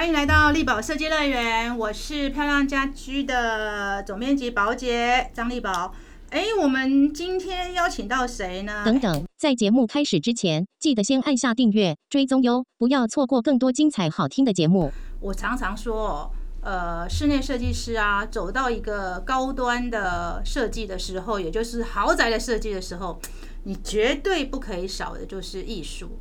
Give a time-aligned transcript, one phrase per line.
[0.00, 5.92] 欢迎来到力宝设计乐园，我是漂亮家居的总编辑宝姐张力宝。
[6.30, 8.82] 哎，我们今天邀请到谁呢？
[8.82, 14.90] 等等，在节目开始之前，记得先按下订阅追踪哟，不要错过更多精彩好听的节目。
[15.20, 16.32] 我常常说，
[16.62, 23.20] 呃，室内设计师啊，走到一个高端的设计的时候，也就是豪宅的设计的时候，
[23.64, 26.18] 你绝对不可以少的就是艺术。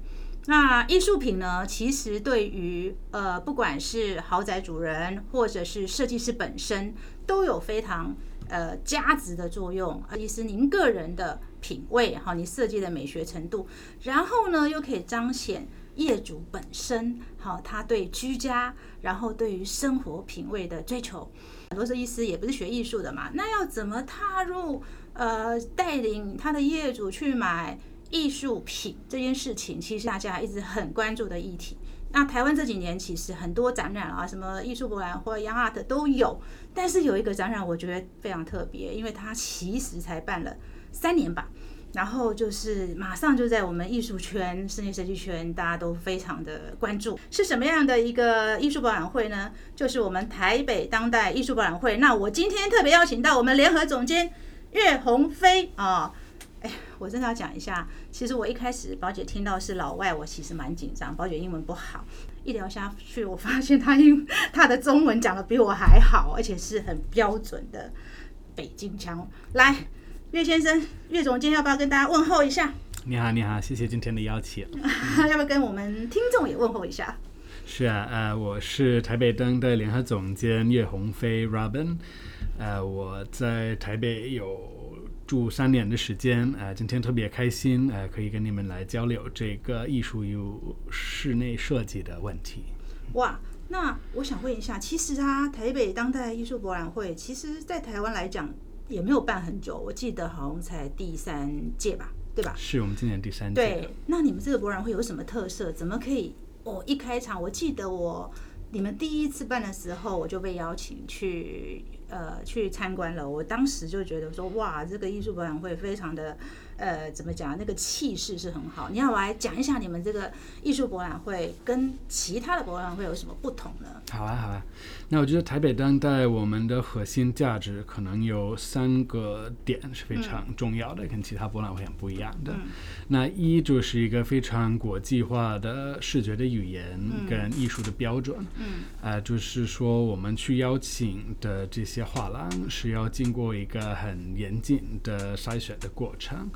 [0.50, 1.64] 那艺术品呢？
[1.64, 6.92] 其实对于呃，不管是豪宅主人或者是设计师本身，
[7.28, 8.16] 都有非常
[8.50, 10.02] 呃价值的作用。
[10.16, 13.68] 其实您个人的品味哈，你设计的美学程度，
[14.02, 21.32] 然后呢，又可以彰显业主本身好他对居家，然后对于生活品味的追求。
[21.70, 24.82] 很多设计师也不是学艺术的嘛，那要怎么踏入
[25.14, 27.79] 呃，带领他的业主去买？
[28.10, 31.78] 艺术品这件事情，其实大家一直很关注的议题。
[32.12, 36.42] 那台湾这几年其实很多展览啊，什么艺术博览或 Young Art 都有。
[36.74, 40.56] 但是有一个展览，我觉得非常特别，因为它其实才办了
[40.92, 41.50] 三年吧。
[41.94, 47.20] 然后就是马上就在我们艺术圈、室内设计圈，大家都非常的关注。
[47.30, 49.52] 是什么样的一个艺术博览会呢？
[49.76, 51.98] 就是我们台北当代艺术博览会。
[51.98, 54.32] 那我今天特别邀请到我们联合总监
[54.72, 56.12] 岳鸿飞啊。
[56.62, 57.88] 哎，我真的要讲一下。
[58.12, 61.16] 其实我一开始宝姐听到是老外，我其实蛮紧张。
[61.16, 62.04] 宝姐英文不好，
[62.44, 67.94] 一聊下去，我发现她英她的中文讲的比我还好，而且是很标准的
[68.56, 69.26] 北京腔。
[69.54, 69.74] 来，
[70.32, 72.73] 岳先生，岳总监要不要跟大家问候一下？
[73.06, 74.68] 你好，你好，谢谢今天的邀请。
[75.30, 77.18] 要不要跟我们听众也问候一下？
[77.66, 81.96] 是啊，呃，我是台北灯的联合总监岳鸿飞 Robin，
[82.58, 84.78] 呃，我在台北有。
[85.30, 90.36] 住三年的时间，呃，今天特别开心，呃，可以跟你们来交流这个艺术与
[90.90, 92.64] 室内设计的问题。
[93.14, 98.52] 哇，那我想问一下，其实啊，台北当代艺术博览会，其实在台湾来讲
[98.88, 101.48] 也没有办很久，我记得好像才第三
[101.78, 102.56] 届吧，对吧？
[102.58, 103.62] 是我们今年第三届。
[103.62, 105.72] 对，那你们这个博览会有什么特色？
[105.72, 106.34] 怎么可以？
[106.64, 108.34] 哦，一开场，我记得我
[108.72, 111.86] 你们第一次办的时候，我就被邀请去。
[112.09, 116.37] 呃，去参观了，我当时就觉得说，哇，这个艺术博览会非常的。
[116.80, 117.58] 呃，怎么讲？
[117.59, 118.87] 那个气势是很好。
[118.89, 120.31] 你要来讲一下你们这个
[120.64, 124.02] 艺术博览会跟其他的博览会有什么不同呢？
[124.11, 124.65] 好啊，好啊。
[125.09, 132.55] 那我觉得台北当代我们的核心价值可能有三个点是非常重要的，跟其他博览会很不一样的。
[133.09, 136.97] 那一就是一个非常国际化的视觉的语言
[137.29, 138.37] 跟艺术的标准。
[138.55, 138.83] 嗯。
[139.01, 146.49] 啊，就是说我们去邀请的这些画廊是要经过一个很严谨的筛选的过程。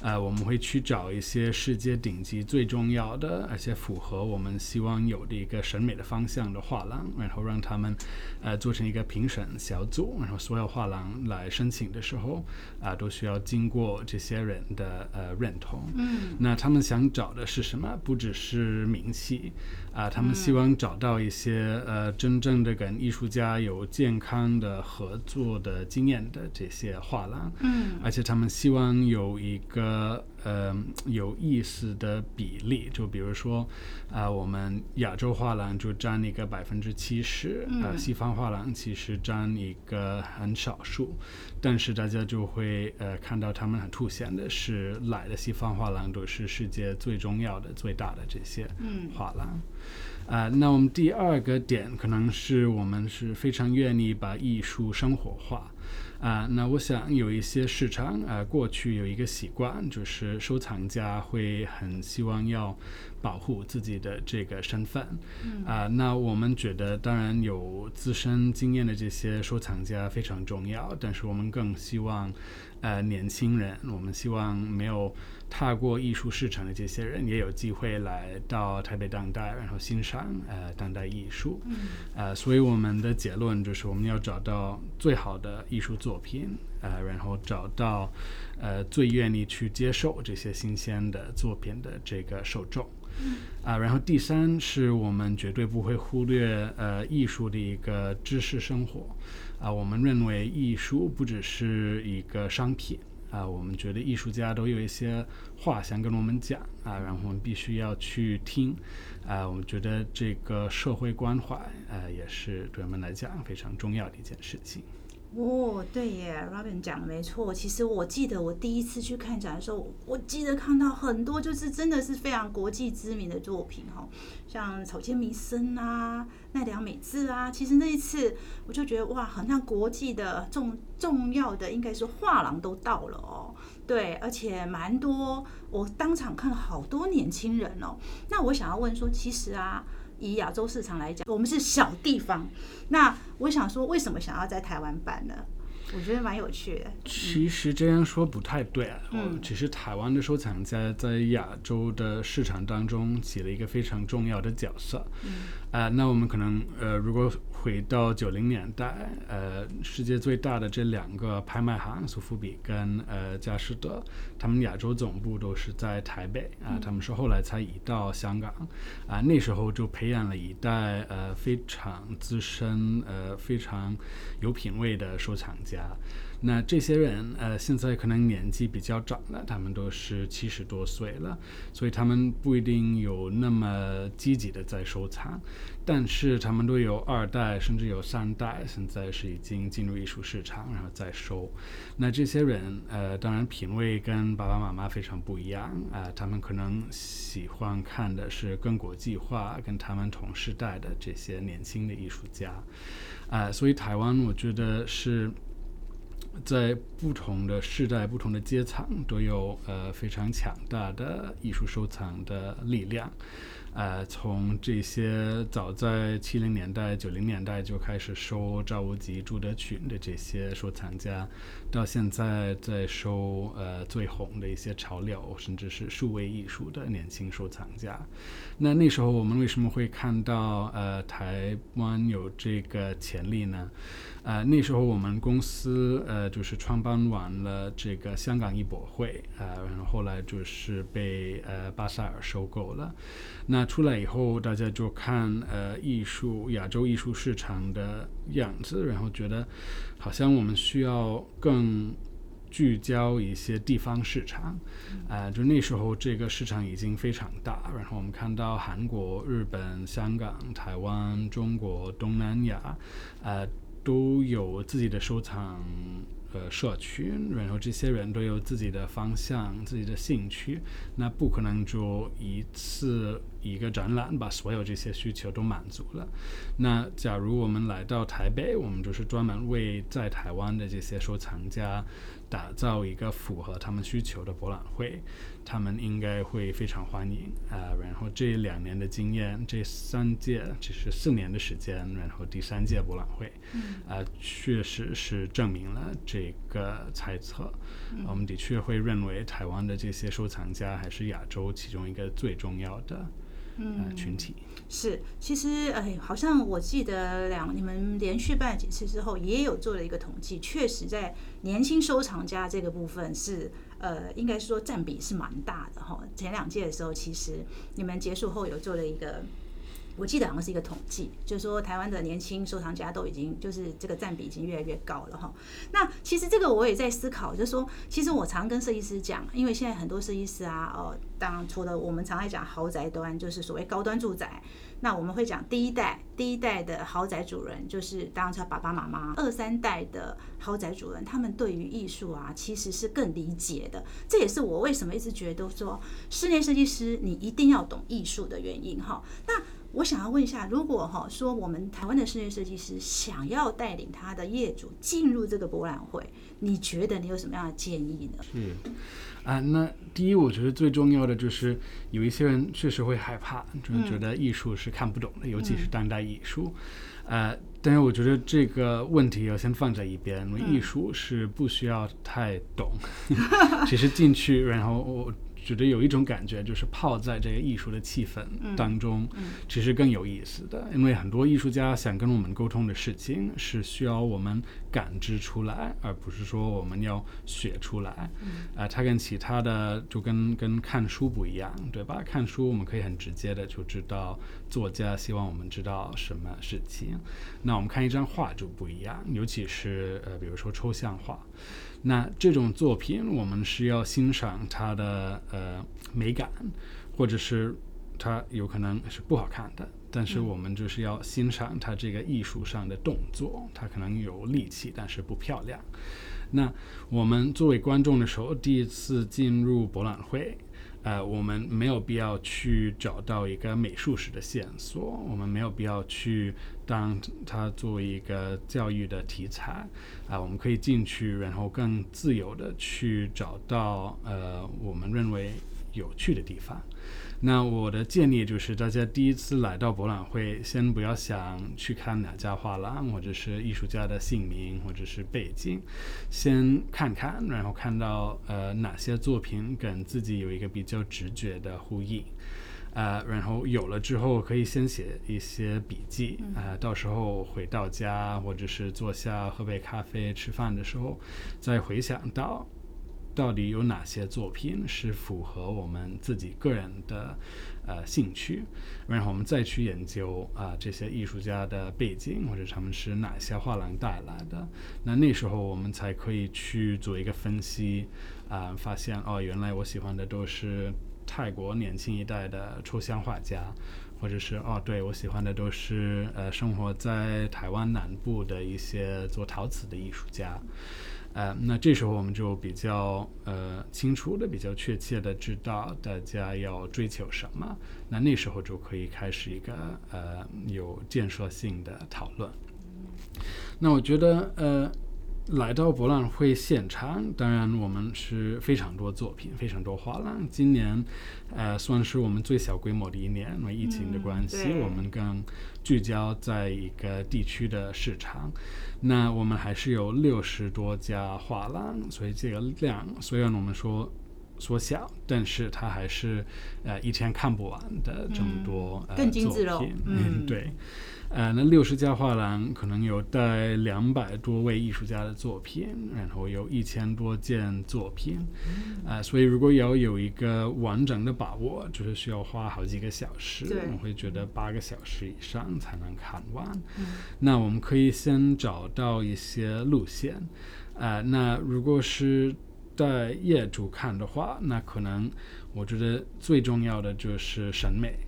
[0.00, 7.96] 呃，我们会去找一些世界顶级最重要的，而且符合我们希望有的一个审美的方向的画廊，然后让他们
[8.40, 12.44] 呃做成一个评审小组，然后所有画廊来申请的时候
[12.80, 15.82] 啊，都需要经过这些人的呃认同。
[15.96, 17.98] 嗯，那他们想找的是什么？
[18.04, 19.52] 不只是名气
[19.92, 27.50] 啊，他们希望找到一些呃真正的跟艺术家有健康的合作的经验的这些画廊。
[27.58, 29.87] 嗯，而且他们希望有一个。
[29.88, 30.76] 呃呃，
[31.06, 33.66] 有意思的比例，就比如说，
[34.10, 41.16] 啊，我们亚洲画廊就占一个百分之七十，呃，西方画廊其实占一个很少数，
[41.60, 48.68] 但是大家就会呃看到他们很凸显的是，来的西方画廊都是世界最重要的、最大的这些
[49.14, 49.60] 画廊，
[50.26, 55.72] 啊，那我们第二个点可能是我们是非常愿意把艺术生活化。
[56.20, 62.76] 啊，那我想有一些市场啊，过去有一个习惯，就是收藏家会很希望要
[63.22, 65.06] 保护自己的这个身份。
[65.64, 72.32] 啊，那我们觉得，当然有自身经验的这些收藏家非常重要，但是我们更希望，
[72.80, 75.14] 呃，年轻人，我们希望没有。
[75.50, 81.60] 踏过艺术市场的这些人也有机会来到台北当代，然后欣赏呃当代艺术。
[81.64, 81.76] 嗯，
[82.14, 86.50] 呃，所以我们的结论就是我们要找到最好的艺术作品，
[86.82, 88.12] 呃，然后找到
[88.60, 92.86] 呃最愿意去接受这些新鲜的作品的这个受众。
[93.20, 99.06] 嗯，啊，然后第三是我们绝对不会忽略呃艺术的一个知识生活。
[99.58, 102.96] 啊，我们认为艺术不只是一个商品。
[103.30, 105.24] 啊，我们觉得艺术家都有一些
[105.56, 108.74] 话想跟我们讲啊，然后我们必须要去听
[109.26, 109.48] 啊。
[109.48, 111.56] 我们觉得这个社会关怀，
[111.90, 114.82] 啊，也是对我们来讲非常重要的一件事情。
[115.36, 117.52] 哦，对耶，Robin 讲的没错。
[117.52, 124.08] 其实我记得我第一次去看展的时候，我记得看到很多就是真的是非常国际知名的作品哈，
[124.48, 127.50] 像草间弥生啊、奈良美智啊。
[127.50, 128.34] 其实那一次
[128.66, 133.54] 我就觉得哇，好像国际的重重要的应该是画廊都到了哦。
[133.86, 137.98] 对，而且蛮多，我当场看了好多年轻人哦。
[138.30, 139.84] 那我想要问说，其实啊。
[140.18, 142.48] 以亚洲市场来讲，我们是小地方。
[142.88, 145.34] 那我想说，为什么想要在台湾办呢？
[145.94, 146.92] 我觉得蛮有趣的。
[147.06, 149.00] 其实这样说不太对啊。
[149.10, 149.40] 嗯。
[149.42, 155.06] 其实台湾的收藏家在亚洲的市场当中起了一个非常重要的角色。
[155.24, 155.30] 嗯。
[155.70, 164.02] 啊，那我们可能呃，如果回到九零年代，呃，世界最大的这两个拍卖行，苏富比跟呃佳士得，
[164.38, 166.78] 他们亚洲总部都是在台北啊。
[166.80, 168.52] 他们是后来才移到香港，
[169.08, 173.96] 啊，那时候就培养了一代呃非常资深、呃非常
[174.40, 175.96] 有品位的收藏家。
[176.40, 181.36] 那这些人，呃，现在可能年纪比较长了，他们都是七十多岁了，
[181.72, 185.40] 所以他们不一定有那么积极的在收藏，
[185.88, 191.50] 但是他们都有二代，甚至有三代，现在是已经进入艺术市场，然后再收。
[191.96, 202.52] 那这些人，呃，当然品味跟爸爸妈妈非常不一样，啊，他们可能喜欢看的是更国际化，跟他们同时代的这些年轻的艺术家，
[203.30, 205.30] 啊，所以台湾我觉得是。
[206.44, 213.10] 在不同的世代、不同的阶层，都有呃非常强大的艺术收藏的力量。
[213.74, 221.28] 呃，从这些早在七零年代、九零年代就开始收赵无极、朱德群的这些收藏家，
[221.70, 228.00] 到现在在收呃最红的一些潮流，甚至是数位艺术的年轻收藏家。
[228.56, 233.70] 那那时候我们为什么会看到呃台湾有这个潜力呢？
[234.28, 242.94] 呃，那时候我们公司呃就是创办完了这个香港艺博会啊，然后后来就是被呃巴塞尔收购了。
[243.46, 249.48] 那出来以后，大家就看呃艺术亚洲艺术市场的样子，然后觉得
[249.98, 251.94] 好像我们需要更
[252.50, 254.54] 聚焦一些地方市场。
[255.08, 262.76] 啊，就那时候这个市场已经非常大，然后我们看到韩国、日本、香港、台湾、中国、东南亚，
[263.22, 263.48] 呃。
[263.88, 265.64] 都有自己的收藏
[266.34, 270.60] 呃社群，然后这些人都有自己的方向、自己的兴趣，
[270.96, 276.06] 那不可能就一次一个展览把所有这些需求都满足了。
[276.58, 281.82] 那假如我们来到台北，我们就是专门为在台湾的这些收藏家。
[282.28, 285.02] 打造一个符合他们需求的博览会，
[285.44, 287.72] 他们应该会非常欢迎啊。
[287.80, 293.32] 然后这两年的经验，这三届只是四年的时间，然后第三届博览会，
[293.88, 297.52] 啊，确实是证明了这个猜测。
[298.06, 303.06] 我们的确会认为台湾的这些收藏家还是亚洲其中一个最重要的
[303.58, 304.34] 呃群体。
[304.68, 316.02] 是，其实哎，好像我记得两你们连续办几次之后，也有做了一个统计，确实在年轻收藏家这个部分是呃，应该说占比是蛮大的哈。
[316.14, 317.44] 前两届的时候，其实
[317.76, 319.22] 你们结束后有做了一个。
[319.98, 325.32] 我记得好像是一个统计，就是说台湾的年轻收藏家都已经就是这个占比已经越来越高了哈。
[325.72, 334.40] 那其实这个我也在思考，就是说，其实我常跟设计师讲，因为现在很多设计师啊，哦，当然除了我们常爱讲豪宅端，就是所谓高端住宅，
[334.80, 343.84] 那我们会讲第一代第一代的豪宅主人，就是当然他爸爸妈妈，二三代的豪宅主人，他们对于艺术啊，其实是更理解的。
[344.08, 349.02] 这也是我为什么一直觉得说室内设计师你一定要懂艺术的原因哈。
[349.26, 356.02] 那我想要问一下，如果哈说我们台湾的室内设计师想要带领他的业主进入这个博览会，
[356.40, 358.24] 你觉得你有什么样的建议呢？
[358.32, 358.72] 是
[359.24, 361.58] 啊，那第一，我觉得最重要的就是
[361.90, 366.52] 有一些人确实会害怕，就是觉得艺术是看不懂的，尤其是当代艺术。
[367.04, 372.72] 呃，但是我觉得这个问题要先放在一边，因为艺术是不需要太懂，
[373.68, 375.12] 其实进去，然后我。
[375.48, 378.22] 觉得有一种感觉，就是泡在这个艺术的气氛
[378.54, 379.08] 当中，
[379.48, 380.68] 其实更有意思的。
[380.74, 388.10] 因为很多艺术家想跟我们沟通的事情，是需要我们感知出来，而不是说我们要写出来。
[388.54, 392.02] 啊，它跟其他的就跟跟看书不一样，对吧？
[392.04, 394.18] 看书我们可以很直接的就知道
[394.50, 396.88] 作家希望我们知道什么事情。
[397.42, 401.18] 那我们看一张画就不一样，尤其是呃，比如说抽象画。
[401.82, 406.30] 那这种作品，我们是要欣赏它的呃美感，
[406.96, 407.54] 或者是
[407.98, 415.58] 它有可能是不好看的，但是我们就是要欣赏它这个艺术上的动作，它可能有力气，但是不漂亮。
[416.30, 416.52] 那
[416.90, 420.36] 我们作为观众的时候，第一次进入博览会，
[420.82, 426.32] 呃，我们没有必要去找到一个美术史的线索，我们没有必要去
[426.64, 429.66] 当它作为一个教育的题材，
[430.08, 435.32] 啊、我们可以进去，然后更自由的去找到呃我们认为
[435.72, 436.60] 有趣的地方。
[437.20, 445.60] 那我的建议就是，大家第一次来到博览会，先不要想去看哪家画廊，或者是艺术家的姓名，或者是背景，
[446.08, 452.04] 先看看，然后看到呃哪些作品跟自己有一个比较直觉的呼应。
[452.74, 460.96] 呃，然后有了之后，可以先写一些笔记，呃，到时候回到家或者是坐下喝杯咖啡、吃饭的时候，
[461.40, 462.46] 再回想到
[463.18, 467.18] 到底有哪些作品是符合我们自己个人的
[467.66, 468.44] 呃兴趣，
[468.86, 474.46] 然后我们再去研究啊、这些艺术家的背景或者他们是哪些画廊带来的，
[474.84, 477.88] 那那时候我们才可以去做一个分析
[478.28, 480.72] 啊、发现哦，原来我喜欢的都是
[481.04, 483.52] 泰国年轻一代的抽象画家。
[484.00, 490.38] 或者是哦，对我喜欢的都是呃生活在台湾南部的一些做陶瓷的艺术家，
[491.14, 497.56] 呃，那这时候我们就比较呃清楚的、比较确切的知道大家要追求什么，
[497.88, 499.54] 那那时候就可以开始一个
[499.90, 502.30] 呃有建设性的讨论。
[503.58, 504.72] 那我觉得呃。
[505.32, 510.26] 来到博览会现场，当然我们是非常多作品，非常多画廊。
[510.30, 510.82] 今年，
[511.34, 515.22] 呃，算是我们最小规模的一年，因为疫情的关系，对我们更
[515.62, 518.32] 聚焦在一个地区的市场。
[518.80, 523.92] 那我们还是有六十多家画廊，所以这个量虽然我们说
[524.38, 526.24] 缩小，但是它还是
[526.64, 530.50] 呃一天看不完的这么多、呃更精致喽作品嗯对。
[531.10, 538.18] 呃，那六十家画廊可能有带两百多位艺术家的作品，然后有一千多件作品，
[538.86, 546.46] 呃，所以如果要有一个完整的把握，就是需要花好几个小时，对我会觉得八个小时以上才能看完。
[547.18, 550.20] 那我们可以先找到一些路线，
[550.74, 552.34] 呃，那如果是
[552.76, 555.10] 带业主看的话，那可能
[555.54, 557.98] 我觉得最重要的就是审美。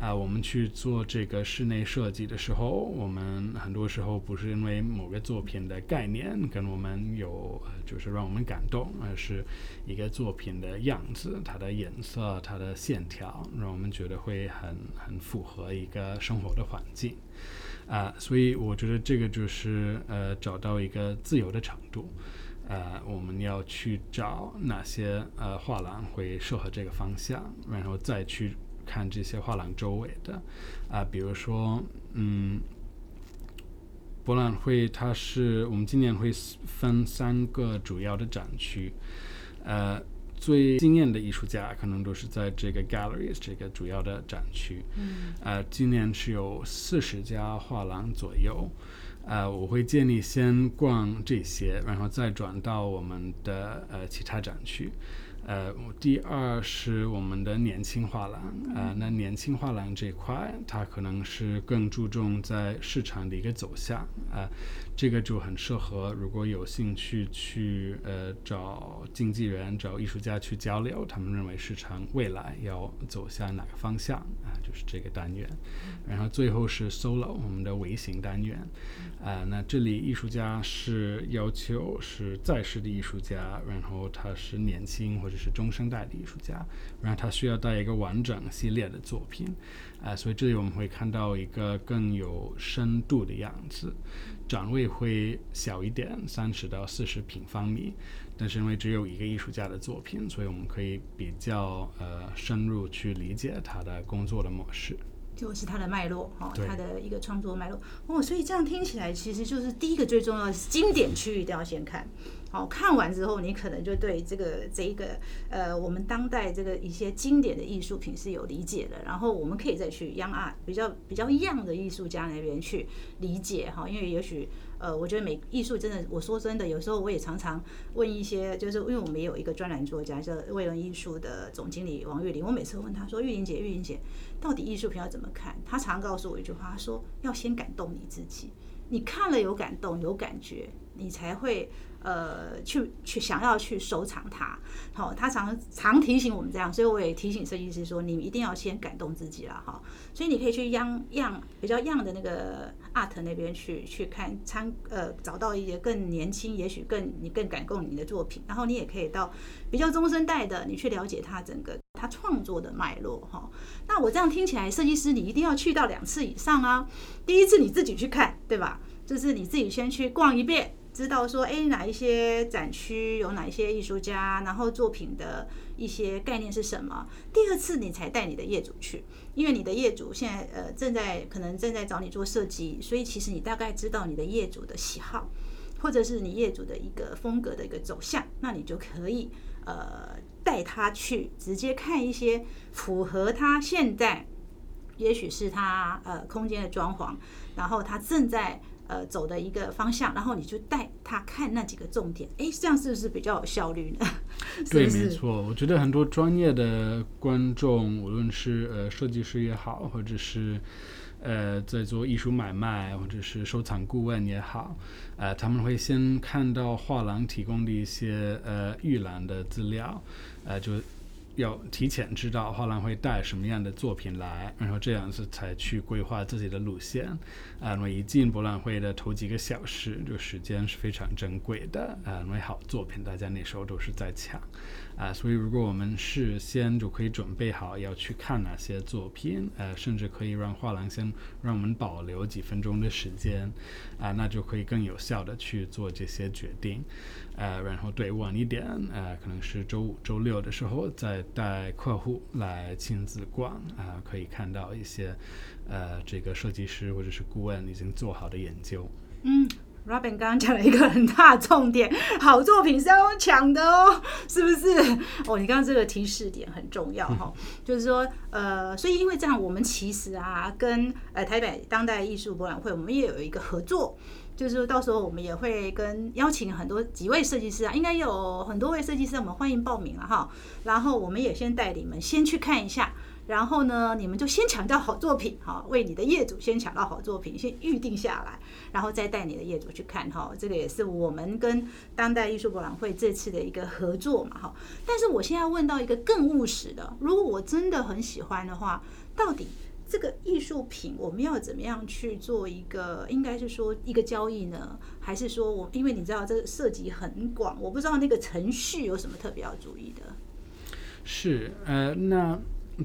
[0.00, 9.44] 啊、我们去做这个室内设计的时候，我们很多时候不是因为某个作品的概念跟我们有，就是让我们感动，而是
[9.86, 17.16] 一个作品的样子、它的颜色、它的线条，让我们觉得会很很符合一个生活的环境。
[17.86, 22.12] 啊、所以我觉得这个就是呃找到一个自由的程度。
[22.66, 30.40] 呃，我们要去找哪些呃画廊会适合这个方向，然后再去看这些画廊周围的
[30.90, 32.60] 啊、比如说，嗯，
[34.24, 36.30] 博览会它是我们今年会
[36.66, 38.92] 分三个主要的展区，
[39.64, 40.00] 呃，
[40.36, 44.84] 最惊艳的艺术家可能都是在这个 galleries 这个主要的展区。
[44.96, 48.68] 嗯，呃，今年是有四十家画廊左右。
[49.26, 54.90] 呃，我会建议先逛这些，然后再转到我们的呃其他展区。
[55.46, 58.40] 呃，第二是我们的年轻画廊，
[58.74, 63.98] 呃，那年轻画廊这块，它可能是更注重在市场的一个走向，
[64.32, 64.48] 啊、
[64.96, 75.46] 这个就很适合如果有兴趣去呃找经纪人、找艺术家去交流，他们认为市场未来要走向哪个方向啊、就是这个单元。
[76.08, 78.66] 然后最后是 solo 我们的微型单元，
[79.22, 86.64] 啊、那这里艺术家是要求是在世的艺术家，然后他是年轻或者是中生代的艺术家，
[87.00, 89.46] 然后他需要带一个完整系列的作品，
[90.02, 93.94] 啊、所以这里我们会看到一个更有深度的样子，
[94.46, 97.94] 展位会小一点，三十到四十平方米，
[98.36, 104.94] 但是因为只有一个艺术家的作品，所以我们可以比较呃深入去理解他的工作的模式。
[105.36, 112.08] 就是它的脉络哈，对它的一个创作脉络哦，所以这样听起来，其实就是第一个最重要的是经典区域一定要先看。
[112.54, 115.18] 好，看完之后，你可能就对这个这一个
[115.50, 119.02] 呃，我们当代这个一些经典的艺术品是有理解的。
[119.04, 122.86] 然后我们可以再去 Young Art 比较比较央的艺术家那边去
[123.18, 127.60] 理解哈，因为也许呃，我觉得美艺术真的，我说真的，有时候我也常常
[127.94, 133.98] 问一些，就是因为我们也有一个专栏作家叫未伦艺术的总经理王玉玲，我每次问他说：“玉玲姐，玉玲姐，
[134.40, 138.50] 到底艺术品要怎么看？”他常告诉我一句话，他说：“要先感动你自己，
[138.94, 141.68] 你看了有感动有感觉，你才会
[142.00, 144.56] 呃去去想要去收藏它。
[144.92, 149.82] 好，他常常提醒我们这样，所以我也提醒设计师说，你一定要先感动自己了哈。
[150.14, 158.42] 所以你可以去样样比较样的那个 art 那边去去看参呃找到一些更年轻，也许更你更感动你的作品。
[158.46, 159.32] 然后你也可以到
[159.70, 163.50] 比较中生代的，你去了解他整个他创作的脉络哈。
[163.86, 166.88] 那我这样听起来，设计师你一定要去到两次以上啊。
[167.26, 168.80] 第一次你自己去看，对吧？
[169.04, 170.74] 就是你自己先去逛一遍。
[170.94, 177.08] 知道说，哎，哪一些展区有哪一些艺术家，然后作品的一些概念是什么？
[177.32, 185.28] 第二次你才带你的业主去，因为你的业主现在呃正在可能正在找你做设计，所以其实你大概知道你的业主的喜好，
[185.80, 189.28] 或者是你业主的一个风格的一个走向，那你就可以
[189.66, 194.24] 呃带他去直接看一些符合他现在，
[194.96, 197.16] 也许是他呃空间的装潢，
[197.56, 198.62] 然后他正在。
[198.86, 204.06] 呃，走的一个方向，然后你就带他看那几个重点，哎，这样是不是比较有效率呢？
[204.70, 205.42] 对，没错。
[205.42, 210.60] 我觉得很多专业的观众，无论是呃设计师也好，或者是
[211.22, 214.76] 呃在做艺术买卖，或者是收藏顾问也好，
[215.16, 220.02] 呃，他们会先看到画廊提供的一些呃预览的资料，
[220.44, 220.72] 呃，就。
[221.36, 227.06] 要提前知道画廊会带什么样的作品来，然后这样子才去规划自己的路线。
[227.60, 231.98] 啊，那么一进博览会的头几个小时，这个时间是非常珍贵的。
[232.04, 234.40] 啊，因为好作品大家那时候都是在抢。
[234.96, 243.50] 啊，所以如果我们事先就可以准备好要去看哪些作品，呃，甚至可以让画廊先让我们保留几分钟的时间，
[243.98, 246.82] 啊，那就可以更有效的去做这些决定。
[247.36, 255.12] 呃，然后对晚一点，呃，可能是周五、周六的时候再带客户来亲自逛，啊，可以看到一些，
[255.68, 258.88] 呃，这个设计师或者是顾问已经做好的研究。
[259.24, 259.48] 嗯
[259.86, 264.68] ，Robin 刚刚讲了一个很大的重点，好作品是要抢的哦，是不是？
[265.26, 267.32] 哦，你刚刚这个提示点很重要哈，
[267.64, 273.96] 就是说，呃，所以因为这样，我们其实啊，跟呃台北当代艺术博览会，我们也有一个合作。
[274.36, 280.28] 就是到时候我们也会跟邀请很多几位设计师啊，应该有很多位设计师，我们欢迎报名了哈。
[280.64, 282.92] 然后我们也先带你们先去看一下，
[283.26, 288.38] 然后呢，你们就先抢到好作品哈，为你的业主先抢到好作品，先预定下来，
[288.72, 290.32] 然后再带你的业主去看哈。
[290.38, 294.54] 这个也是我们跟当代艺术博览会这次的一个合作嘛哈。
[294.86, 298.82] 但是我现在问到一个更务实的，如果我真的很喜欢的话，
[299.16, 299.46] 到底？
[299.86, 304.78] 这个艺术品我们要怎么样去做一个，应该是说一个交易呢？
[304.98, 310.16] 还是说我因为你知道这涉及很广，我不知道那个程序有什么特别要注意的？
[311.04, 312.36] 是呃，那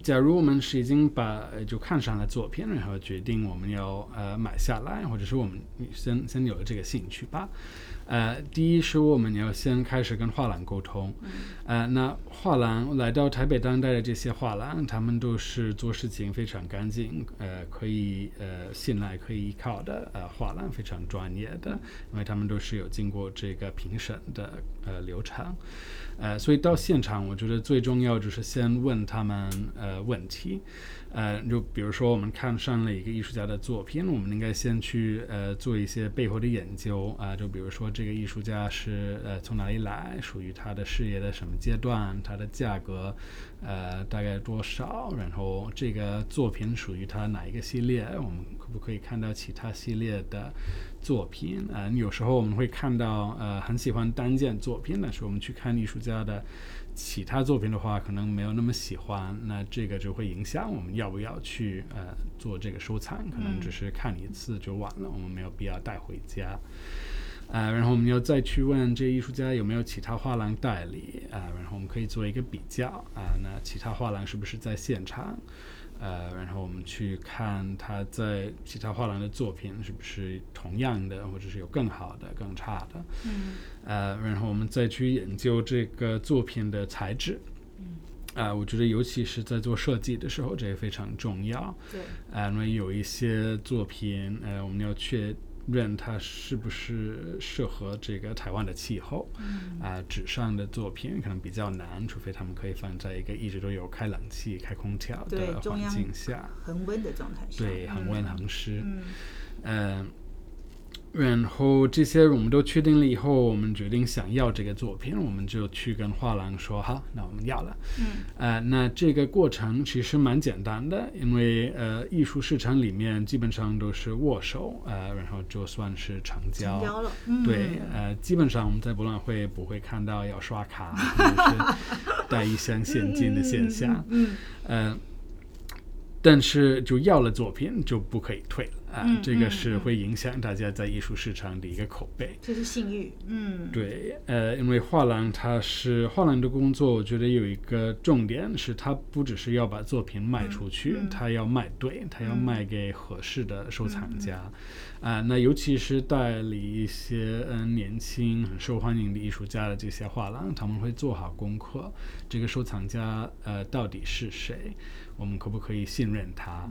[0.03, 5.59] 假如我们是已经把就看上了作品，然后决定我们要呃买下来，或者是我们
[5.91, 7.49] 先先有了这个兴趣吧。
[8.05, 11.13] 呃，第一是我们要先开始跟画廊沟通，
[11.65, 21.77] 呃，那画廊来到台北当代的这些画廊，他们都是做事情非常干净，呃，可以呃信赖、可以依靠的呃画廊，非常专业的，
[22.11, 24.53] 因为他们都是有经过这个评审的
[24.85, 25.55] 呃流程，
[26.19, 30.61] 呃，所以到现场，我觉得最重要就是先问他们呃问题。
[31.11, 37.35] 呃，就比如说我们看上了一个艺术家的作品，我们应该先去呃做一些背后的研究啊。
[37.35, 43.15] 就比如说这个艺术家是呃从哪里来，属于他的事业的什么阶段，他的价格
[43.63, 50.53] 呃大概多少，然后这个作品属于他哪一个系列，我们可不可以看到其他系列的
[51.01, 51.65] 作品？
[51.73, 56.43] 嗯，有时候我们会看到呃很喜欢单件作品，但是我们去看艺术家的。
[56.95, 66.59] 其他作品的话，可能没有那么喜欢，那这个就会影响我们要不要去呃做这个收藏，可能只是看一次就完了，我们没有必要带回家。
[67.47, 75.39] 呃，然后我们要再去问这艺术家有没有其他画廊代理啊，然后我们可以做一个比较啊，那其他画廊是不是在现场？
[75.99, 83.03] 呃，然后我们去看他在其他画廊的作品是不是同样的，或者是有更好的、更差的。
[83.25, 83.55] 嗯。
[83.85, 87.39] 呃，然后我们再去研究这个作品的材质。
[87.79, 87.97] 嗯。
[88.33, 91.75] 啊，我觉得尤其是在做设计的时候，这个非常重要。
[91.91, 92.01] 对。
[92.31, 95.35] 啊，因为有一些作品，呃，我们要确。
[95.71, 99.29] 认它是不是适合这个台湾的气候？
[99.81, 107.63] 啊，纸上的作品可能比较难，除非他们可以放在一个一直都有开冷气、开空调的环境下，恒温的状态下。
[107.63, 108.81] 对，恒温恒湿。
[108.83, 109.03] 嗯。
[109.61, 110.09] 嗯，
[111.11, 117.75] 然后这些我们都确定了以后，我们决定想要这个作品，我们就去跟画廊说好，那我们要了。
[117.99, 118.05] 嗯，
[118.37, 126.79] 呃，那这个过程其实蛮简单的，因为呃，艺术市场里面基本上都是握手，呃，然后就算是成交。
[126.79, 134.35] 成交了，嗯，对，呃，基本上我们在博览会不会看到要刷卡或者是带一箱现金的现象， 嗯，
[134.67, 134.97] 呃，
[136.21, 142.35] 但是就要了作品就不可以退了啊、嗯这个是会影响大家在艺术市场的一个口碑。
[142.41, 154.51] 这是信誉，嗯，对，呃，因为画廊它是画廊的工作，我觉得有一个重点是，它不只是要把作品卖出去，嗯它要卖对，它要嗯卖给合适的收藏家。
[155.01, 161.93] 啊、那尤其是代理一些嗯、年轻很受欢迎的艺术家的这些画廊，他们会做好功课，
[162.27, 164.75] 这个收藏家呃到底是谁，
[165.19, 166.67] 我们可不可以信任他？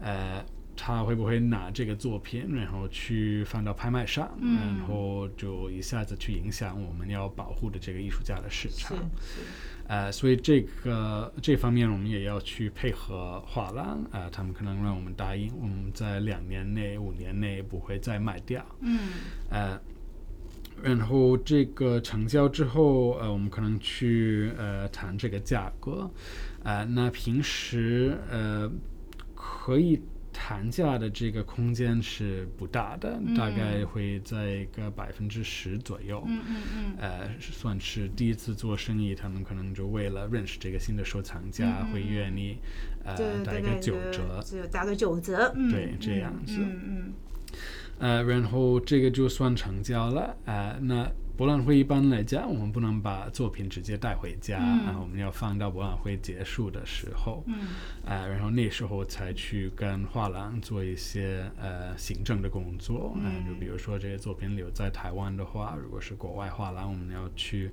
[0.00, 0.44] 呃。
[0.76, 8.98] 他会不会拿这个作品，然后去放到拍卖上，嗯然后就一下子去影响我们要保护的这个艺术家的市场？
[9.86, 18.98] 呃，所以这个这方面我们也要去配合画廊，呃，他们可能让我们答应，我们在两年内、五年内不会再卖掉，嗯
[19.50, 19.80] 呃，
[20.82, 26.10] 然后这个成交之后，呃，我们可能去呃谈这个价格，
[26.64, 28.70] 呃，那平时呃
[29.34, 30.00] 可以
[30.32, 36.24] 谈价的这个空间是不大的，大概会在一个百分之十左右。
[36.26, 42.56] 嗯嗯嗯，呃，算是第一次做生意，他们可能就为了认识这个新的收藏家，会愿意
[43.04, 47.12] 呃打一个九折，打个九折，嗯，对这样子嗯嗯
[48.00, 50.36] 呃，然后这个就算成交了。
[50.46, 54.86] 呃，那博览会一般来讲，我们不能把作品直接带回家，嗯。
[54.86, 57.54] 啊，我们要放到博览会结束的时候，嗯。
[58.04, 67.70] 呃，然后那时候才去跟画廊做一些呃行政的工作，嗯、就比如说这些作品留在台湾的话，如果是国外画廊，我们要去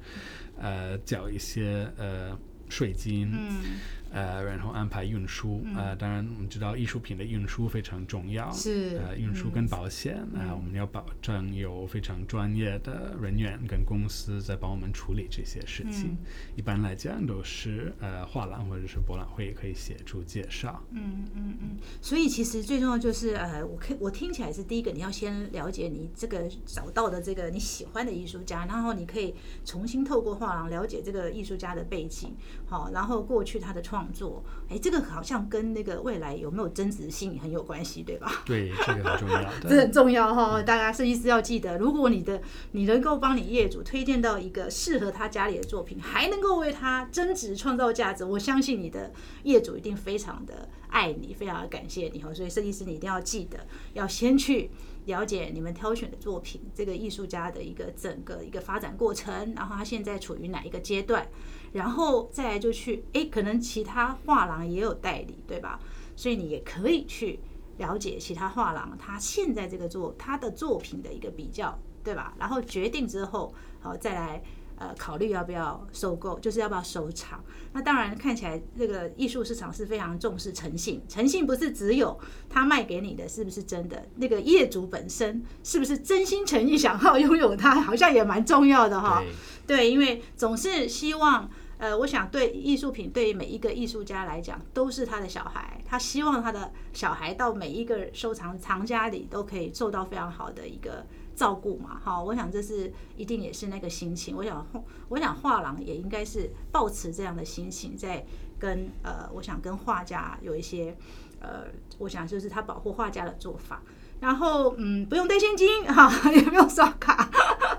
[0.57, 2.35] 呃缴一些呃
[2.67, 3.79] 税金，嗯
[4.11, 9.51] 呃，然后安排运输，呃，当然我们知道艺术品的运输非常重要，是呃，运输嗯。
[9.51, 16.09] 跟保险，啊、我们要保证有非常专业的人员跟公司在帮我们处理这些事情。
[16.11, 16.17] 嗯。
[16.55, 20.81] 一般来讲都是呃画廊或者是博览会可以协助介绍。
[20.91, 29.33] 嗯嗯嗯，所以其实最重要就是呃，我可我听起来是第一个，你要先了解你这个找到的这个你喜欢的艺术家，然后你可以
[29.65, 38.31] 重新透过画廊了解这个艺术家的背景，好，然后过去他的创作，哎，这个好像跟那个未来有没有增值性很有关系，对吧？
[38.45, 39.69] 对，这个很重要 这。
[39.81, 49.11] 很重要哈、大家设计师要记得，如果你的你能够帮你业主推荐到一个适合他家里的作品，还能够为他增值创造价值，我相信你的
[49.43, 52.33] 业主一定非常的爱你，非常的感谢你哈。
[52.33, 54.69] 所以设计师你一定要记得，要先去
[55.05, 61.27] 了解你们挑选的作品，这个艺术家的一个整个一个发展过程，然后他现在处于哪一个阶段，
[61.73, 65.79] 然后再来就去，诶，可能其他画廊也有代理，对吧？
[66.15, 67.39] 所以你也可以去
[67.77, 72.33] 了解其他画廊他现在这个作他的作品的一个比较，对吧？
[72.37, 74.43] 然后决定之后，好再来
[74.77, 77.43] 呃考虑要不要收购，就是要不要收藏。
[77.73, 89.23] 那当然看起来这个艺术市场是非常重视诚信，诚信不是只有他卖给你的是不是真的，那个业主本身是不是真心诚意想要拥有它，好像也蛮重要的哈。
[89.65, 91.49] 对，对，因为总是希望，
[91.81, 101.03] 呃，我想对艺术品对每一个艺术家来讲都是他的小孩，他希望他的小孩到每一个收藏藏家里都可以受到非常好的一个
[101.35, 101.99] 照顾嘛。
[101.99, 104.37] 好，我想这是一定也是那个心情。
[104.37, 104.63] 我想，
[105.09, 108.23] 我想画廊也应该是抱持这样的心情，在
[108.59, 110.95] 跟呃，我想跟画家有一些
[111.39, 111.63] 呃，
[111.97, 113.81] 我想就是他保护画家的做法。
[114.19, 117.27] 然后，嗯，不用带现金哈， 也不用刷卡，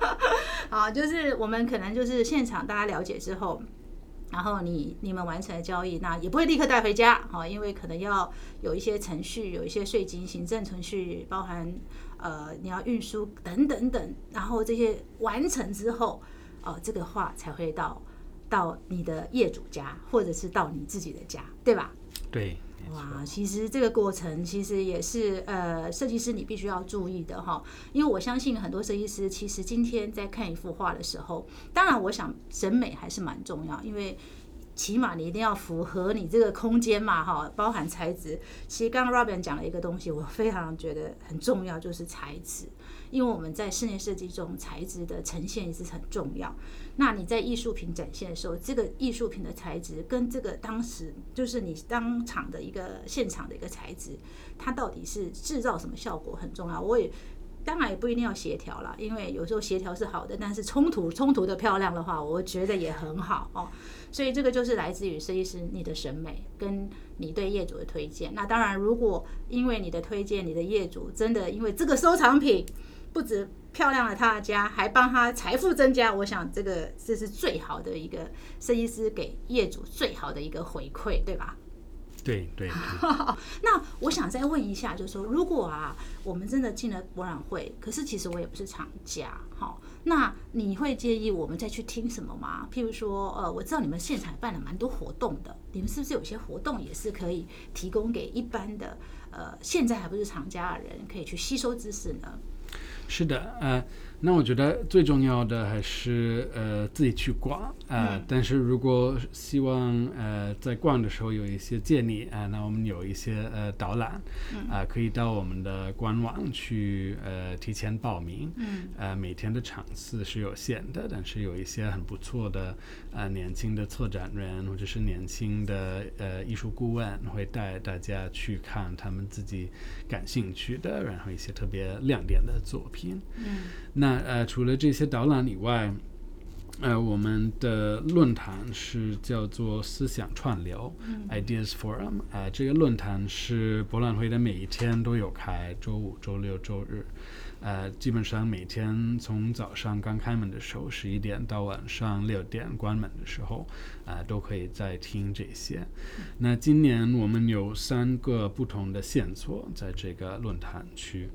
[0.68, 3.62] 好，就是我们可能就是现场大家了解之后，
[4.32, 11.70] 然后你你们完成了交易，那也不会立刻带回家，哈，因为可能要有一些程序，有一些税金、行政程序，包含
[12.16, 16.22] 呃你要运输等等等，然后这些完成之后，
[16.64, 18.00] 哦、这个话才会到
[18.48, 21.92] 到你的业主家，或者是到你自己的家，对吧？
[22.30, 22.56] 对，
[22.92, 34.18] 哇，其实这个过程其实也是呃，设计师你必须要注意的哈，因为我相信很多设计师其实今天在看一幅画的时候，当然我想审美还是蛮重要，因为。
[34.74, 38.40] 起码你一定要符合你这个空间嘛，哈，包含材质。
[38.66, 42.64] 其实刚刚 Robin 讲了一个东西，我非常觉得很重要，就是材质。
[43.10, 46.56] 因为我们在室内设计中，材质的呈现也是很重要。
[46.96, 54.18] 那你在艺术品展现的时候，这个艺术品的材质跟这个当时就是你当场的一个现场的一个材质，
[54.58, 56.80] 它到底是制造什么效果很重要。
[56.80, 57.10] 我也
[57.64, 63.68] 当然也不一定要协调啦，因为有时候协调是好的，但是冲突冲突的漂亮的话，我觉得也很好哦。
[64.10, 68.34] 所以这个就是来自于设计师你的审美跟你对业主的推荐。
[68.34, 72.66] 那当然，如果因为你的推荐，你的业主真的因为这个收藏品
[73.12, 81.56] 不止漂亮了他的家，还帮他财富增加，我想这个这是最好的一个设计师给业主最好的一个回馈，对吧？
[82.24, 82.70] 对对对，
[83.64, 92.68] 那我想再问一下，就是说，如果啊，我们真的进了博览会，可是其实我也不是厂家，哈，那你会介意我们再去听什么吗？
[92.72, 97.44] 譬如说，呃，我知道你们现场办了蛮多活动的，你们是不是有些活动也是可以
[97.74, 98.96] 提供给一般的，
[99.32, 102.38] 呃，现在还不是厂家的人可以去吸收知识呢？
[103.08, 103.84] 是的，呃，
[104.24, 114.22] 那我觉得最重要的还是呃自己去逛，呃，但是如果希望呃在逛的时候有一些建议啊、那我们有一些呃导览，
[114.70, 122.76] 啊、可以到我们的官网去呃提前报名，嗯，呃每天的场次是有限的，但是有一些很不错的
[123.10, 129.68] 呃年轻的策展人或者是年轻的呃艺术顾问会带大家去看他们自己
[130.08, 133.20] 感兴趣的，然后一些特别亮点的作品。
[133.36, 135.92] 嗯，那呃，除了这些导览以外，
[136.80, 140.92] 呃，我们的论坛是叫做思想串流、
[141.28, 142.22] （Ideas Forum）。
[142.30, 147.06] 呃，这个论坛是博览会的每一天都有开，周五、周六、周日。
[147.60, 153.68] 呃，基本上每天从早上刚开门的时候十一点到晚上六点关门的时候，
[154.04, 155.86] 啊、都可以在听这些。
[156.38, 161.28] 那今年我们有三个不同的线索在这个论坛区。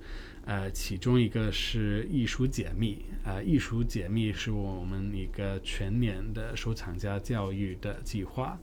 [0.47, 8.57] 呃，其中一个是艺术解密，呃，艺术解密是我们一个全年的收藏家教育的计划。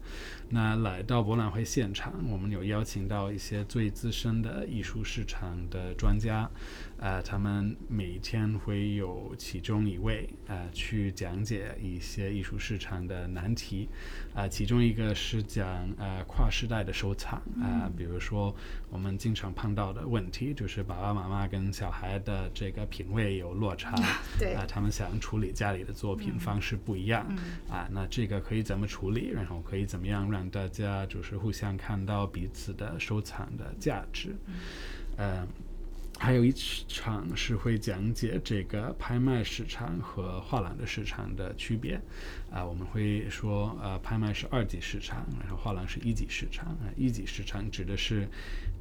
[0.48, 6.50] 那来到博览会现场，我们有邀请到一些最资深的艺术市场的专家，
[6.98, 13.88] 呃，他们每天会有其中一位呃去讲解一些艺术市场的难题，
[14.34, 18.54] 啊、其中一个是讲呃跨时代的收藏啊、比如说
[18.90, 23.94] 我们经常碰到的问题就是爸爸妈妈跟小孩的这个品味有落差，
[24.38, 24.54] 对。
[24.54, 27.26] 啊、他们想处理家里的作品方式不一样，
[27.68, 29.28] 啊，那这个可以怎么处理？
[29.30, 34.34] 然后可以怎么样让大家就是互相看到彼此的收藏的价值？
[35.16, 35.46] 呃，
[36.24, 36.50] 还有一
[36.88, 42.00] 场是会讲解这个拍卖市场和画廊的市场的区别。
[42.50, 46.68] 啊、我们会说，呃，拍卖是二级市场，然后画廊是一级市场。
[46.68, 48.26] 啊、一级市场指的是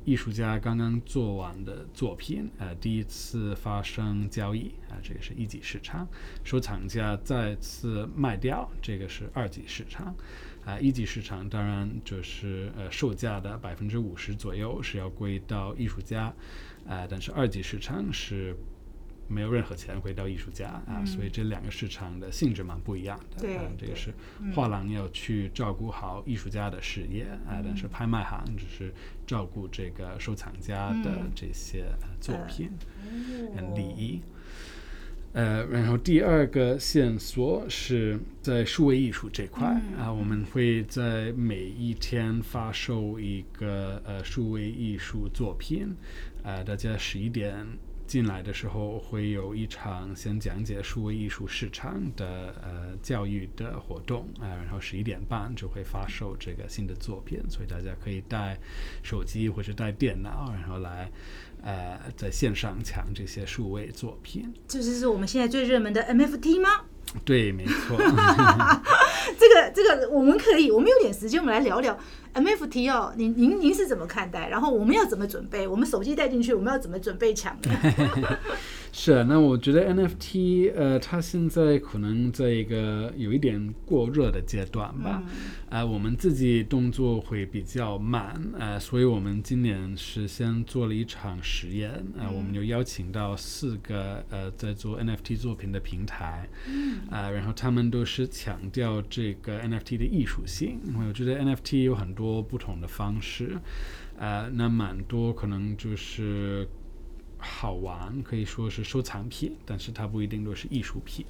[0.05, 6.07] 艺术家刚刚做完的作品，呃，第一次发生交易，啊、这个是一级市场。
[6.45, 10.15] 收藏家再次卖掉，这个是二级市场。
[10.63, 16.33] 啊、一级市场当然就是呃售价的百分之五十左右是要归到艺术家，
[16.87, 18.55] 啊、但是二级市场是
[19.27, 23.47] 没有任何钱回到艺术家啊，所以这两个市场的性质蛮不一样的。
[23.77, 24.13] 这个是
[24.53, 28.93] 画廊要去照顾好艺术家的事业啊，但是拍卖行只是
[29.25, 34.21] 照顾这个收藏家的嗯这些呃作品哦跟利益。
[35.33, 39.67] 呃，然后第二个线索是在数位艺术这块、
[39.97, 45.87] 啊，我们会在每一天发售一个呃数位艺术作品，
[46.43, 47.65] 呃，大家十一点
[48.13, 58.55] 进来的时候会有一场先讲解数位艺术市场的呃教育的活动啊、然后十一点半就会发售这个新的作品，所以大家可以带
[59.01, 61.11] 手机或者带电脑，然后来
[61.63, 64.53] 呃在线上抢这些数位作品。
[64.67, 66.85] 这就是我们现在最热门的 MFT 吗？
[67.23, 67.97] 对，没错。
[69.37, 71.97] 这个这个我们可以，我们有点时间，我们来聊聊
[72.33, 73.13] MFT 哦。
[73.15, 74.49] 您您您是怎么看待？
[74.49, 75.67] 然后我们要怎么准备？
[75.67, 78.37] 我们手机带进去，我们要怎么准备抢呢？
[78.95, 85.23] 是啊，那我觉得 NFT 呃，它现在可能在一个有一点过热的阶段吧。
[85.69, 96.47] 呃，我们自己动作会比较慢，呃，所以我们今年是先做了一场实验，呃，我们就邀请到四个呃在做 NFT 作品的平台，
[97.09, 103.57] 呃，然后他们都是强调这个 NFT 的艺术性，因为我觉得 NFT 有很多不同的方式，
[104.19, 106.69] 啊，那蛮多可能就是。
[107.43, 111.25] 好玩，可以说是收藏品，但是它不一定都是艺术品。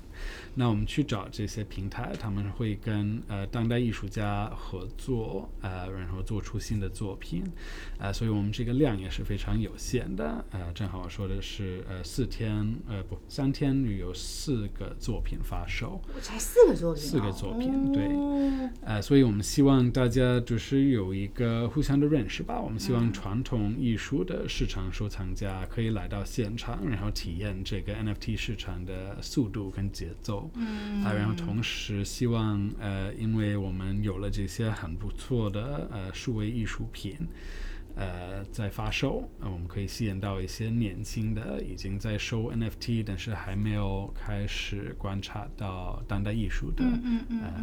[0.54, 7.44] 那我们去找这些平台，他们会跟呃当代艺术家合作，呃，然后做出新的作品，
[7.98, 18.04] 呃，所以我们这个量也是非常有限的，呃，正好我说的是呃四天，呃不三天有四个作品发售，我才四个作品、哦，四个作品对。
[18.04, 22.62] 哦呃，所以我们希望大家就是有一个互相的认识吧。
[22.62, 30.50] 我们希望传统艺术的市场收藏家可以来来到现场，然后体验这个 NFT 市场的速度跟节奏。
[30.56, 37.16] 嗯，啊，然后同时希望呃，因为我们有了这些很不错的呃数位艺术品。
[37.96, 46.84] 呃，在发售，呃，我们可以吸引到一些年轻的已经在收 NFT，但是还没有开始观察到当代艺术的
[47.30, 47.54] 呃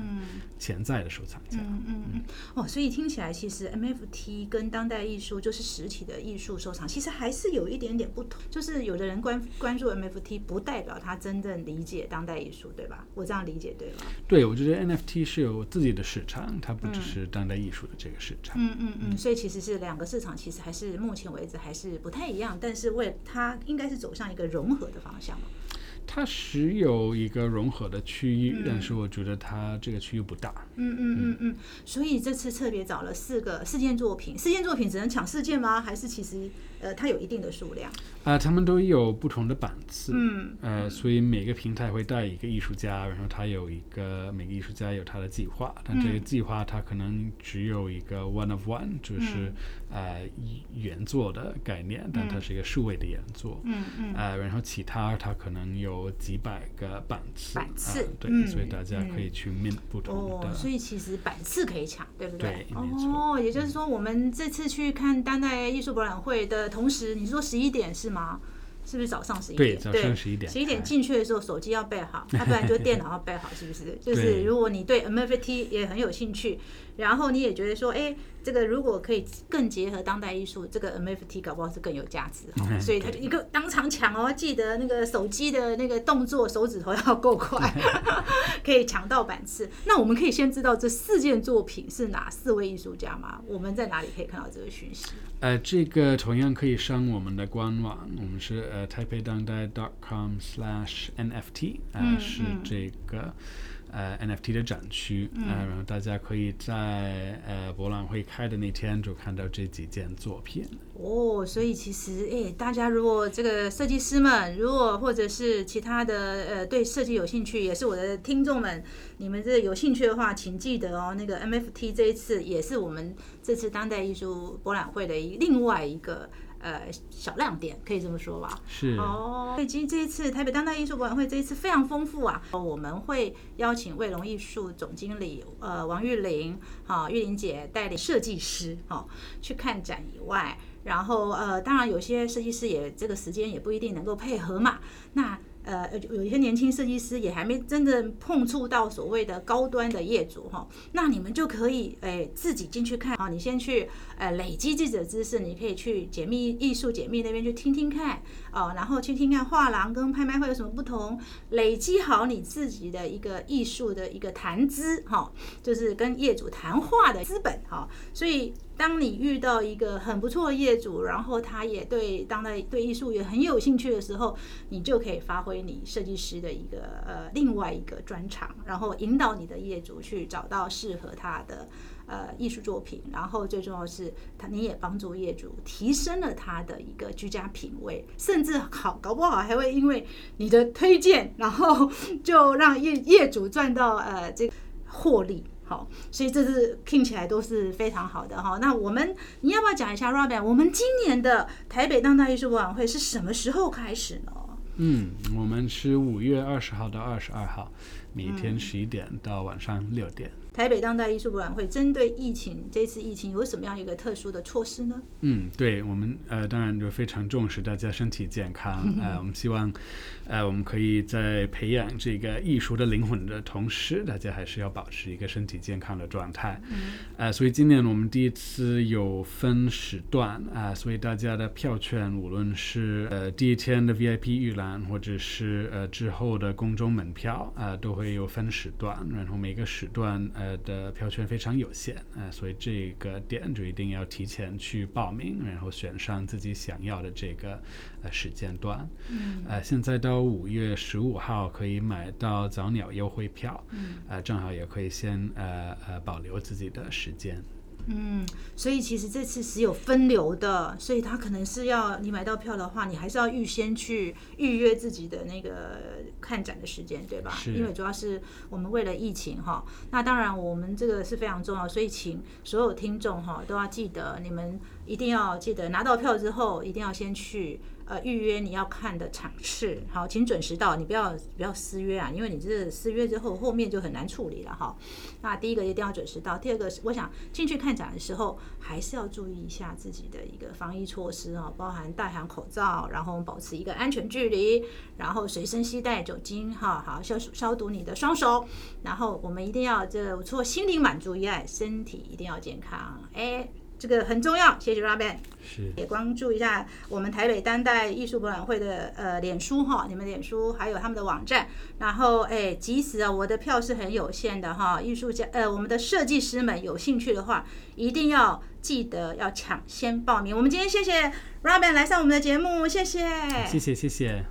[0.57, 1.59] 潜在的收藏家。
[1.61, 2.23] 嗯嗯嗯。
[2.55, 8.41] 哦，所以听起来其实 NFT 跟当代艺术就是实体的艺术收藏，其实还是有一点点不同。
[8.49, 13.05] 就是有的人关关注 NFT，不代表他真正理解当代艺术，对吧？
[13.17, 14.03] 我这样理解对吗？
[14.29, 18.55] 对，我觉得 NFT 是有自己的市场，它不只是当代艺术的这个市场。
[18.57, 19.19] 嗯嗯嗯。
[19.19, 20.20] 所以其实是两个市。
[20.21, 25.47] 市场其实还是目前为止还是不太一样，但是为它应该是走向一个融合的方向嘛。
[26.07, 30.53] 它是有一个融合的区域，但是我觉得它这个区域不大。
[30.77, 31.57] 嗯嗯嗯嗯，
[31.87, 35.81] 所以这次特别找了四个四件作品，四件作品只能抢四件吗？
[35.81, 37.91] 还是其实呃它有一定的数量？
[38.25, 40.13] 啊，他们都有不同的版次。
[40.15, 49.53] 嗯，呃，所以每个平台会带一个艺术家，然后他有一个每个艺术家有他的计划，但这个计划它可能只有一个 one of one，就是
[49.91, 50.29] 呃
[50.75, 53.61] 原作的概念，但它是一个数位的原作。
[53.65, 54.15] 嗯嗯。
[54.15, 57.55] 呃，然后其他它可能有几百个版次。
[57.55, 58.09] 版次。
[58.19, 60.49] 对，所以大家可以去面不同的。
[60.49, 62.67] 哦，所以其实版次可以抢，对不对？
[62.69, 68.09] 对，哦，也就是说，我们这次去看当代艺术博览会的同时，你说十一点是？
[68.09, 68.41] 吗？
[68.87, 69.77] 是不是早上十一点？
[69.77, 70.51] 对，早上十一点。
[70.51, 73.99] 十一点进去的时候，手机要备好，要不然就电脑要备好，是不是？
[74.01, 76.59] 就是如果你对 MFT 也很有兴趣，
[77.01, 78.15] 然后你也觉得说，哎。
[78.43, 87.71] 这个如果可以更结合当代艺术，这个 MFT 搞不好是更有价值哈，所以他就一个当场抢哦，记得那个手机的那个动作，手指头要够快，
[88.65, 89.69] 可以抢到版次。
[89.85, 93.43] 那我们可以先知道这四件作品是哪四位艺术家吗？
[93.47, 95.11] 我们在哪里可以看到这个讯息？
[95.41, 99.69] 呃，这个同样可以上我们的官网，我们是呃 taipei 当代
[100.01, 103.35] .com/slash/nft，呃是这个。
[103.93, 110.67] 呃，NFT 的展区，嗯，然后大家可以在呃博览会开的那天就看到这几件作品。
[110.95, 118.83] 哦，所以其实，哎，大家如果这个设计师们，如果或者是其他的呃对设计有兴趣，也是我的听众们，
[119.19, 126.29] 你们这有兴趣的话，请记得哦，那个 MFT 这一次也是我们这次当代艺术博览会的一另外一个。
[126.61, 128.61] 呃，小亮点可以这么说吧？
[128.69, 129.53] 是哦。
[129.55, 139.09] 所以今这一次台北当代艺术博览会这一次非常丰富啊，我们会邀请卫龙艺术总经理呃王玉玲，哦玉玲姐带领设计师哦
[139.43, 144.79] 去看展以外，然后呃当然有些设计师也这个时间也不一定能够配合嘛，
[145.15, 145.39] 那。
[145.65, 161.21] 呃，有一些年轻设计师也还没真正碰触到所谓的高端的业主哈，那你们就可以诶自己进去看啊，你先去呃累积自己的知识，你可以去解密艺术解密那边去听听看啊，然后去听看画廊跟拍卖会有什么不同，
[161.51, 165.31] 累积好你自己的一个艺术的一个谈资哈，
[165.63, 168.55] 就是跟业主谈话的资本哈，所以。
[168.81, 174.35] 当你遇到一个很不错的业主，然后他也对当代对艺术也很有兴趣的时候，
[174.71, 181.69] 你就可以发挥你设计师的一个呃另外一个专长，然后引导你的业主去找到适合他的
[182.07, 190.07] 呃艺术作品，然后最重要是他你也帮助业主提升了他的一个居家品味，甚至好搞不好还会因为
[190.39, 191.93] 你的推荐，然后
[192.25, 194.55] 就让业业主赚到呃这个
[194.87, 195.45] 获利。
[195.71, 198.59] 好，所以这是听起来都是非常好的哈。
[198.61, 200.43] 那我们你要不要讲一下，Robin？
[200.43, 204.33] 我们今年的台北当代艺术博览会是什么时候开始呢？
[204.79, 207.71] 嗯，我们是五月二十号到二十二号，
[208.13, 210.31] 每天十一点到晚上六点。
[210.53, 215.01] 台北当代艺术博览会针对疫情，这次疫情有什么样一个特殊的措施呢？
[215.21, 219.73] 嗯，对我们呃，当然就非常重视大家身体健康，呃，我们希望，
[220.27, 226.61] 呃，我们可以在培养这个艺术的灵魂的同时，大家还是要保持一个身体健康的状态。
[226.69, 226.79] 嗯，
[227.17, 240.29] 呃，所以今年我们第一次有分时段啊，所以大家的票券，无论是呃第一天的 VIP 预览，或者是呃之后的公众门票啊，都会有分时段，然后每个时段。
[240.35, 247.61] 呃的票券非常有限，呃，所以这个点就一定要提前去报名，然后选上自己想要的这个
[248.03, 248.89] 呃时间段。
[249.11, 257.43] 嗯，呃，现在到五月十五号可以买到早鸟优惠票，嗯，呃，正好也可以先呃呃保留自己的时间。
[257.93, 258.25] 嗯，
[258.55, 265.81] 所以其实这次是有分流的，所以他可能是要你买到票的话，你还是要预先去预约自己的那个
[266.21, 267.37] 看展的时间，对吧？
[267.47, 277.61] 因为主要是我们为了疫情哈，那当然我们这个是非常重要，所以请所有听众哈都要记得，你们一定要记得拿到票之后，一定要先去。
[277.91, 279.83] 呃预约你要看的场次。
[279.91, 284.77] 好，请准时到，你不要不要私约啊，因为你这私约之后后面就很难处理了哈。
[285.23, 294.65] 那第一个一定要准时到，第二个是我想进去看展的时候还是要注意一下自己的一个防疫措施啊，包含戴好口罩，然后保持一个安全距离，
[294.97, 298.47] 然后随身携带酒精哈，好消消毒你的双手，
[298.85, 303.49] 然后我们一定要这除了心灵满足以外，身体一定要健康，哎。
[303.81, 320.37] 这个很重要，谢谢 Robin，是也关注一下我们台北当代艺术博览会的呃脸书哈，你们脸书还有他们的网站，然后哎，即使啊我的票是很有限的哈，艺术家呃我们的设计师们有兴趣的话，一定要记得要抢先报名。
[320.37, 321.11] 我们今天谢谢
[321.43, 323.09] Robin 来上我们的节目，谢谢，
[323.47, 324.27] 谢谢谢谢。